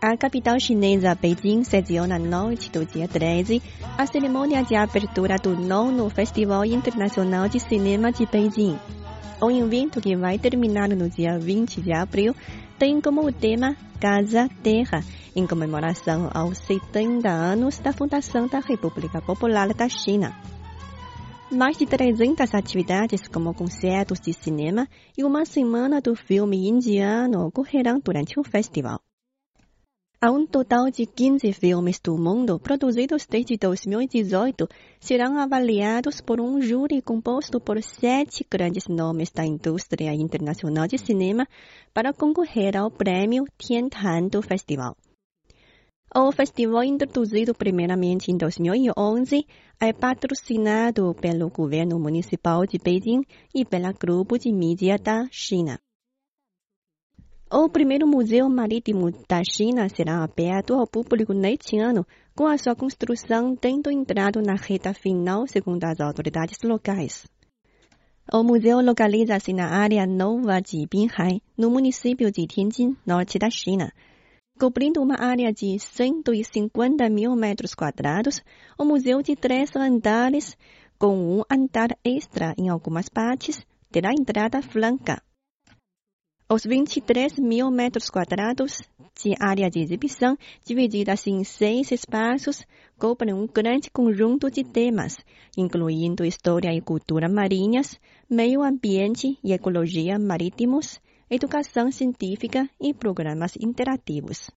[0.00, 3.60] A capital chinesa, Beijing, sediou na noite do dia 13
[3.98, 8.78] a cerimônia de abertura do nono Festival Internacional de Cinema de Beijing.
[9.42, 12.32] O evento, que vai terminar no dia 20 de abril,
[12.78, 15.02] tem como tema Casa Terra,
[15.34, 20.32] em comemoração aos 70 anos da fundação da República Popular da China.
[21.50, 27.98] Mais de 300 atividades, como concertos de cinema e uma semana do filme indiano, ocorrerão
[27.98, 29.00] durante o festival.
[30.20, 34.68] Há um total de 15 filmes do mundo produzidos desde 2018
[34.98, 41.46] serão avaliados por um júri composto por sete grandes nomes da indústria internacional de cinema
[41.94, 44.96] para concorrer ao prêmio Tiantan do festival.
[46.12, 49.46] O festival, introduzido primeiramente em 2011,
[49.78, 53.22] é patrocinado pelo governo municipal de Beijing
[53.54, 55.78] e pela Grupo de Mídia da China.
[57.50, 62.76] O primeiro museu marítimo da China será aberto ao público neste ano, com a sua
[62.76, 67.26] construção tendo entrado na reta final, segundo as autoridades locais.
[68.30, 73.90] O museu localiza-se na área nova de Binhai, no município de Tianjin, norte da China.
[74.60, 78.42] Cobrindo uma área de 150 mil metros quadrados,
[78.78, 80.54] o museu de três andares,
[80.98, 85.22] com um andar extra em algumas partes, terá entrada franca.
[86.50, 88.80] Os 23 mil metros quadrados
[89.22, 92.64] de área de exibição, divididas em seis espaços,
[92.98, 95.18] cobrem um grande conjunto de temas,
[95.58, 104.50] incluindo história e cultura marinhas, meio ambiente e ecologia marítimos, educação científica e programas interativos.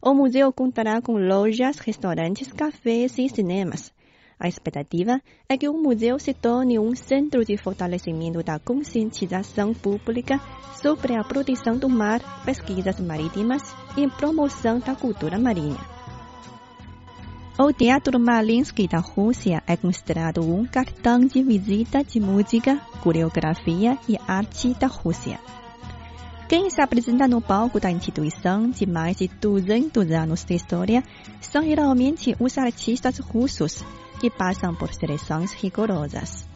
[0.00, 3.92] O museu contará com lojas, restaurantes, cafés e cinemas.
[4.38, 10.40] A expectativa é que o museu se torne um centro de fortalecimento da conscientização pública
[10.82, 13.62] sobre a proteção do mar, pesquisas marítimas
[13.96, 15.78] e promoção da cultura marinha.
[17.56, 24.18] O Teatro Malinsky da Rússia é considerado um cartão de visita de música, coreografia e
[24.26, 25.38] arte da Rússia.
[26.48, 31.02] Quem se apresenta no palco da instituição de mais de 200 anos de história
[31.40, 33.84] são geralmente os artistas russos,
[34.24, 36.48] que passam por seleções rigorosas.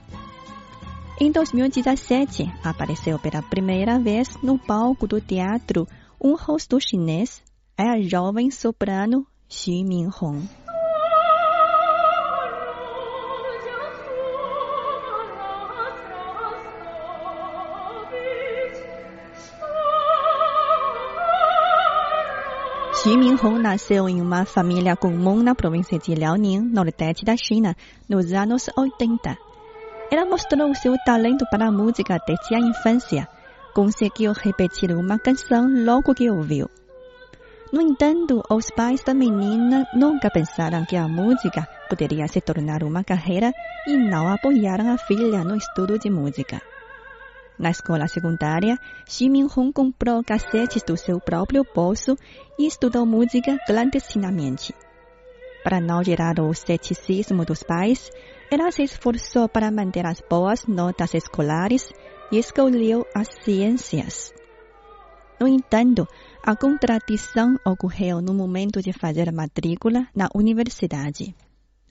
[1.20, 5.86] Em 2017, apareceu pela primeira vez no palco do teatro
[6.18, 7.42] um rosto chinês,
[7.76, 10.48] é a jovem soprano Xu Minhong.
[23.08, 27.74] Xu Minhong nasceu em uma família comum na província de Liaoning, nordeste da China,
[28.06, 29.34] nos anos 80.
[30.12, 33.26] Ela mostrou seu talento para a música desde a infância.
[33.74, 36.68] Conseguiu repetir uma canção logo que ouviu.
[37.72, 43.02] No entanto, os pais da menina nunca pensaram que a música poderia se tornar uma
[43.02, 43.54] carreira
[43.86, 46.60] e não apoiaram a filha no estudo de música.
[47.58, 52.16] Na escola secundária, Xi Minhong comprou cassetes do seu próprio bolso
[52.58, 54.72] e estudou música clandestinamente.
[55.64, 58.10] Para não gerar o ceticismo dos pais,
[58.50, 61.90] ela se esforçou para manter as boas notas escolares
[62.30, 64.32] e escolheu as ciências.
[65.40, 66.06] No entanto,
[66.42, 71.34] a contradição ocorreu no momento de fazer matrícula na universidade.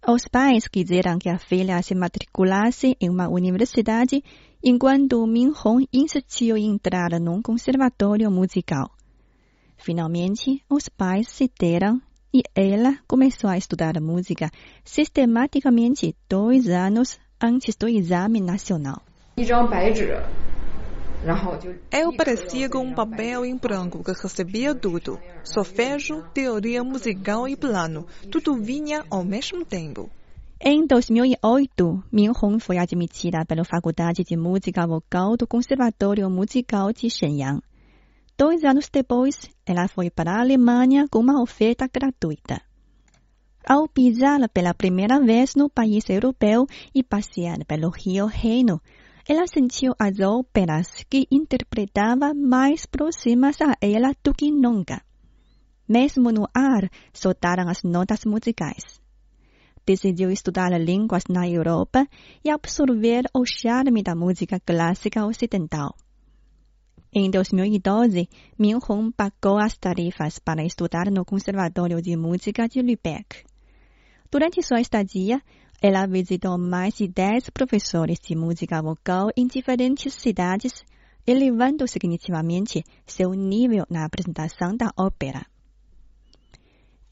[0.09, 4.23] Os pais quiseram que a filha se matriculasse em uma universidade,
[4.63, 8.89] enquanto Minhong insistiu em entrar num conservatório musical.
[9.75, 12.01] Finalmente, os pais se deram
[12.33, 14.49] e ela começou a estudar música
[14.81, 19.01] sistematicamente dois anos antes do exame nacional.
[21.91, 25.19] Eu parecia com um papel em branco que recebia tudo.
[25.43, 28.05] Solfejo, teoria musical e plano.
[28.31, 30.09] Tudo vinha ao mesmo tempo.
[30.59, 37.61] Em 2008, Minhong foi admitida pela Faculdade de Música Vocal do Conservatório Musical de Shenyang.
[38.37, 42.61] Dois anos depois, ela foi para a Alemanha com uma oferta gratuita.
[43.67, 48.81] Ao pisar pela primeira vez no país europeu e passear pelo Rio Reno,
[49.27, 55.03] ela sentiu as que interpretava mais próximas a ela do que nunca.
[55.87, 59.01] Mesmo no ar, soltaram as notas musicais.
[59.85, 62.05] decidiu estudar línguas na Europa
[62.43, 65.95] e absorver o charme da música clássica ocidental.
[67.13, 68.27] Em 2012,
[68.59, 73.45] Min Hong pagou as tarefas para estudar no Conservatório de Música de Lübeck.
[74.29, 75.41] Durante sua estadia,
[75.80, 80.84] ela visitou mais de 10 professores de música vocal em diferentes cidades,
[81.26, 85.44] elevando significativamente seu nível na apresentação da ópera.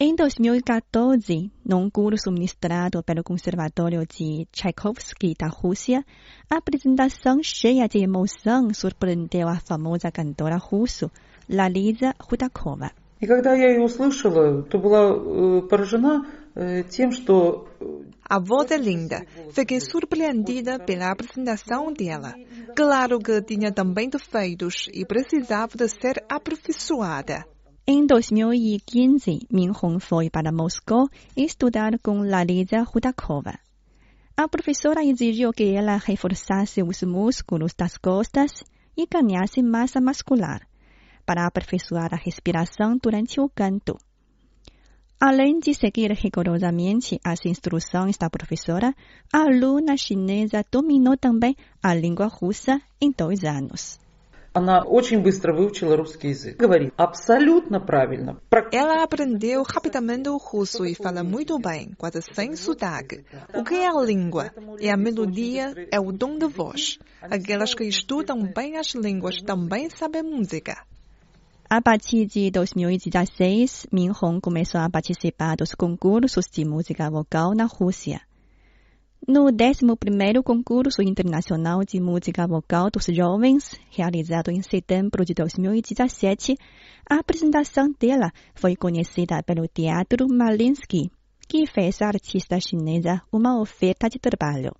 [0.03, 6.03] Em 2014, num curso ministrado pelo Conservatório de Tchaikovsky da Rússia,
[6.49, 11.11] a apresentação cheia de emoção surpreendeu a famosa cantora russa
[11.49, 12.93] Lalisa Rudakova.
[13.21, 16.25] И когда я ее услышала, то была поражена
[16.89, 17.69] тем, что
[18.28, 19.26] a voz é linda.
[19.52, 22.34] Fiquei surpreendida pela apresentação dela.
[22.76, 27.46] Claro que tinha também defeitos e precisava de ser aperfeiçoada.
[27.88, 31.08] Em 2015, Min Hong foi para Moscou
[31.38, 33.60] estudar com Larisa Rudakova.
[34.36, 38.52] A professora exigiu que ela reforçasse os músculos das costas
[38.98, 40.68] e ganhasse massa muscular
[41.26, 43.98] para aperfeiçoar a respiração durante o canto.
[45.28, 48.94] Além de seguir rigorosamente as instruções da professora,
[49.34, 54.00] a aluna chinesa dominou também a língua russa em dois anos.
[58.72, 63.26] Ela aprendeu rapidamente o russo e fala muito bem, quase sem sotaque.
[63.56, 64.54] O que é a língua?
[64.80, 67.00] É a melodia, é o dom da voz.
[67.20, 70.86] Aquelas que estudam bem as línguas também sabem música.
[71.68, 77.66] A partir de 2016, Min Hong começou a participar dos concursos de música vocal na
[77.66, 78.22] Rússia.
[79.28, 86.56] No 11º Concurso Internacional de Música Vocal dos Jovens, realizado em setembro de 2017,
[87.10, 91.10] a apresentação dela foi conhecida pelo Teatro Malinsky,
[91.48, 94.72] que fez à artista chinesa uma oferta de trabalho.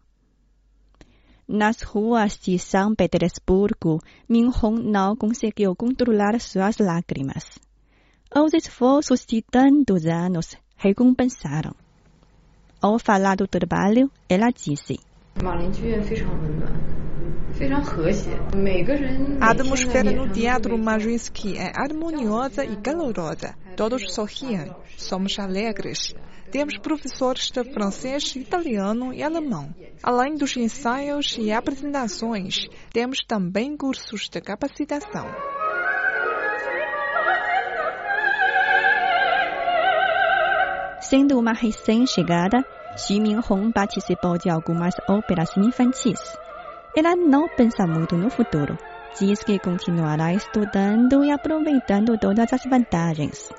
[1.48, 7.60] Nas ruas de São Petersburgo, Min Hong não conseguiu controlar suas lágrimas.
[8.36, 11.76] Os esforços de tantos anos recompensaram.
[12.82, 15.00] Ao falar do trabalho, ela disse:
[19.40, 23.56] a atmosfera no Teatro Mariinsky é harmoniosa e calorosa.
[23.78, 24.74] Todos sorriem.
[24.98, 26.16] Somos alegres.
[26.52, 29.74] Temos professores de francês, italiano e alemão.
[30.02, 35.26] Além dos ensaios e apresentações, temos também cursos de capacitação.
[41.02, 42.66] Sendo uma recém-chegada,
[42.98, 46.20] Xi Minhong participou de algumas óperas infantis.
[46.96, 48.78] Ela não pensa muito no futuro.
[49.20, 53.50] Diz que continuará estudando e aproveitando todas as vantagens.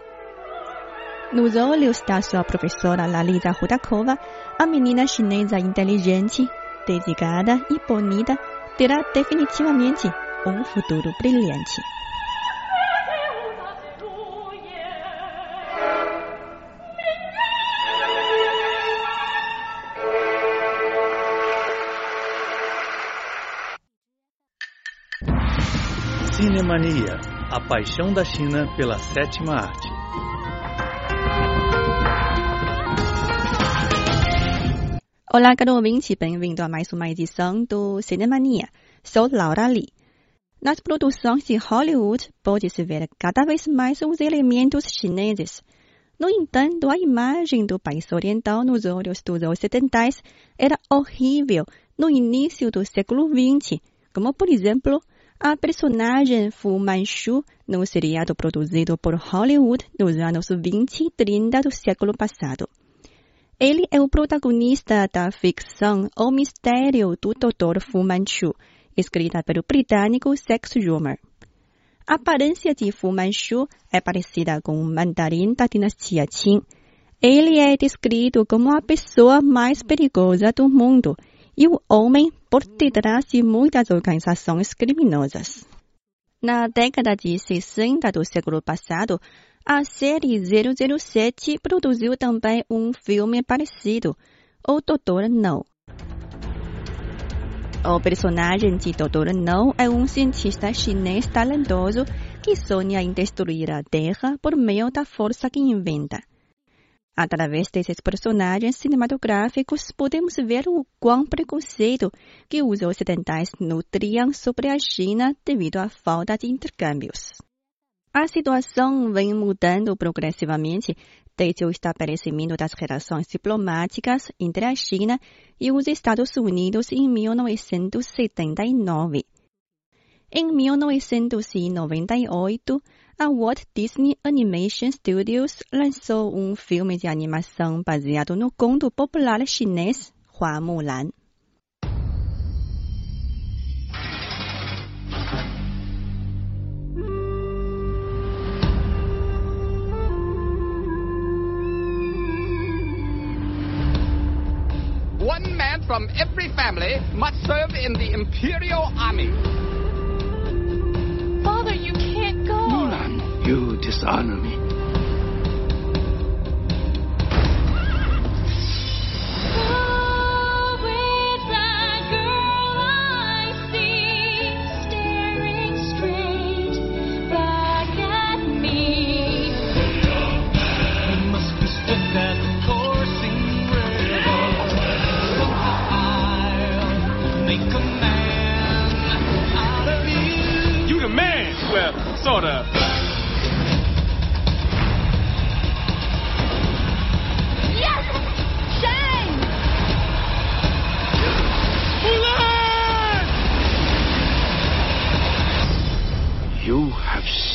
[1.32, 4.16] Nos olhos da sua professora Lalisa Rudakova,
[4.58, 6.48] a menina chinesa inteligente,
[6.86, 8.38] dedicada e bonita
[8.78, 10.06] terá definitivamente
[10.46, 11.82] um futuro brilhante.
[26.32, 27.18] Cinemania,
[27.50, 29.95] a paixão da China pela sétima arte.
[35.38, 38.70] Olá, caro ouvinte, bem-vindo a mais uma edição do Cinemania.
[39.04, 39.92] Sou Laura Lee.
[40.62, 45.62] Nas produções de Hollywood, pode-se ver cada vez mais os elementos chineses.
[46.18, 50.22] No entanto, a imagem do país oriental nos olhos dos ocidentais
[50.58, 51.66] era horrível
[51.98, 53.78] no início do século XX,
[54.14, 55.02] como, por exemplo,
[55.38, 61.70] a personagem Fu Manchu no seriado produzido por Hollywood nos anos 20 e 30 do
[61.70, 62.66] século passado.
[63.58, 67.80] Ele é o protagonista da ficção O Mistério do Dr.
[67.80, 68.54] Fu Manchu,
[68.94, 71.18] escrita pelo britânico Sex Schumer.
[72.06, 76.60] A aparência de Fu Manchu é parecida com o mandarim da dinastia Qing.
[77.22, 81.16] Ele é descrito como a pessoa mais perigosa do mundo
[81.56, 85.66] e o homem por detrás de muitas organizações criminosas.
[86.42, 89.18] Na década de 60 do século passado,
[89.64, 94.14] a série 007 produziu também um filme parecido,
[94.68, 95.64] O Doutor No.
[97.82, 102.04] O personagem de Doutor No é um cientista chinês talentoso
[102.42, 106.20] que sonha em destruir a Terra por meio da força que inventa.
[107.16, 112.12] Através desses personagens cinematográficos, podemos ver o quão preconceito
[112.46, 117.32] que os ocidentais nutriam sobre a China devido à falta de intercâmbios.
[118.12, 120.94] A situação vem mudando progressivamente
[121.34, 125.18] desde o estabelecimento das relações diplomáticas entre a China
[125.58, 129.24] e os Estados Unidos em 1979.
[130.30, 132.82] Em 1998,
[133.18, 140.12] a Walt Disney Animation Studios lançou um filme de animação baseado no conto popular chinês
[140.38, 141.10] Hua Mulan.
[155.18, 159.65] One man from every family must serve in the Imperial Army.
[163.86, 164.65] Mulan, you dishonor me.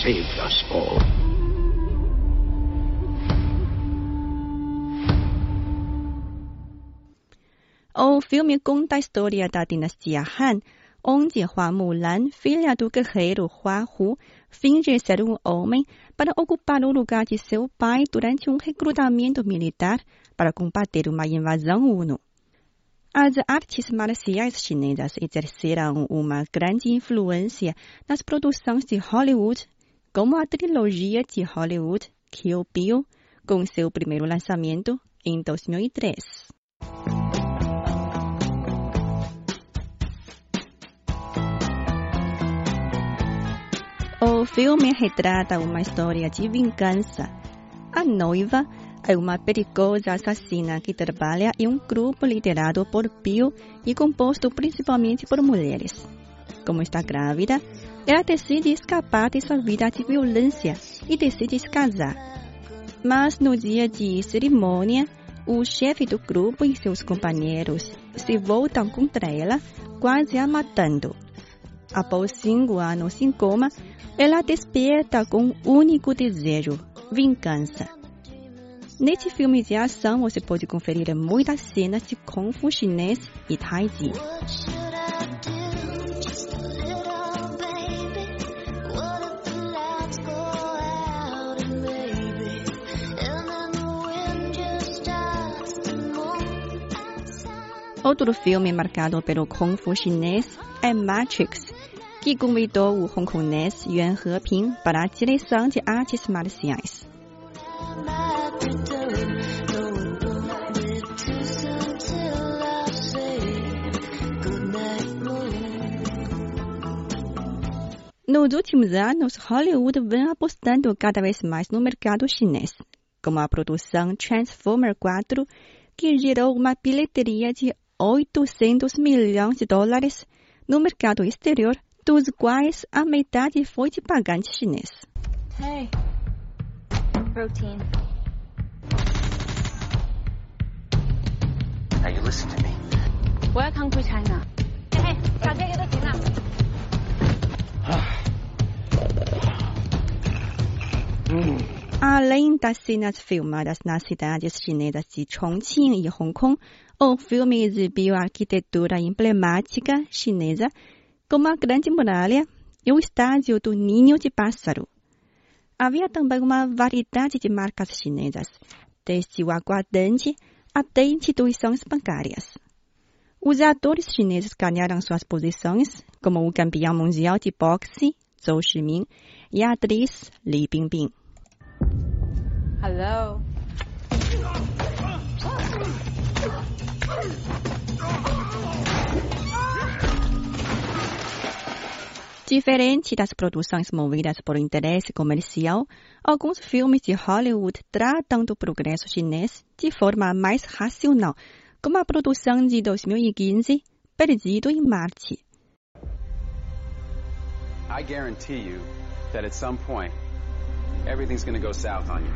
[0.03, 0.97] Saved us all.
[7.93, 10.59] O filme conta a história da dinastia Han,
[11.03, 14.17] onde Hua Mulan, filha do guerreiro Hua Hu,
[14.49, 15.85] finge ser um homem
[16.17, 19.99] para ocupar o lugar de seu pai durante um recrutamento militar
[20.35, 22.19] para combater uma invasão Huno.
[23.13, 27.75] As artes marciais chinesas exerceram uma grande influência
[28.07, 29.67] nas produções de Hollywood,
[30.13, 33.05] como a trilogia de Hollywood Kill Bill,
[33.47, 36.15] com seu primeiro lançamento em 2003.
[44.21, 47.29] O filme retrata uma história de vingança.
[47.93, 48.67] A noiva
[49.07, 53.53] é uma perigosa assassina que trabalha em um grupo liderado por Bill
[53.85, 56.05] e composto principalmente por mulheres.
[56.65, 57.59] Como está grávida,
[58.05, 60.75] ela decide escapar de sua vida de violência
[61.07, 62.15] e decide se casar.
[63.03, 65.07] Mas no dia de cerimônia,
[65.47, 69.59] o chefe do grupo e seus companheiros se voltam contra ela,
[69.99, 71.15] quase a matando.
[71.93, 73.69] Após cinco anos em coma,
[74.17, 76.79] ela desperta com um único desejo:
[77.11, 77.89] vingança.
[78.99, 83.89] Neste filme de ação, você pode conferir muitas cenas de Kung Fu chinês e Tai
[83.89, 84.11] Chi.
[98.11, 101.71] Outro filme marcado pelo Kung Fu chinês é Matrix,
[102.21, 107.07] que convidou o hongkonês Yuan Heping para a direção de artes marciais.
[118.27, 122.73] Nos últimos anos, Hollywood vem apostando cada vez mais no mercado chinês,
[123.23, 125.47] como a produção Transformer 4,
[125.95, 130.25] que gerou uma bilheteria de 800 milhões de dólares
[130.67, 134.89] no mercado exterior, dos quais a metade foi de pagante chinês.
[135.59, 135.87] Hey.
[137.33, 137.77] Protein.
[142.01, 142.75] Now you listen to me.
[143.53, 144.41] Welcome to China.
[144.93, 145.71] Hey, hey,
[147.85, 148.23] ah.
[151.29, 151.70] hum.
[152.03, 156.57] Além das cenas filmadas nas cidades chinesas de Chongqing e Hong Kong,
[156.99, 160.67] o filme exibiu a arquitetura emblemática chinesa,
[161.29, 162.43] como a Grande Muralha
[162.83, 164.87] e o Estádio do Ninho de Pássaro.
[165.77, 168.47] Havia também uma variedade de marcas chinesas,
[169.05, 170.35] desde o aguardente
[170.73, 172.57] até instituições bancárias.
[173.39, 179.05] Os atores chineses ganharam suas posições, como o campeão mundial de boxe, Zhou Shimin,
[179.53, 181.20] e a atriz Li Bingbing.
[182.83, 183.39] Hello.
[192.47, 195.85] Diferente das produções movidas por interesse comercial,
[196.23, 201.35] alguns filmes de Hollywood tratam do progresso chinês de forma mais racional,
[201.83, 203.83] como a produção de 2015,
[204.17, 205.39] Perdido em Marte.
[207.89, 208.81] I guarantee you
[209.33, 210.11] that at some point,
[211.07, 212.31] everything's gonna go south on you.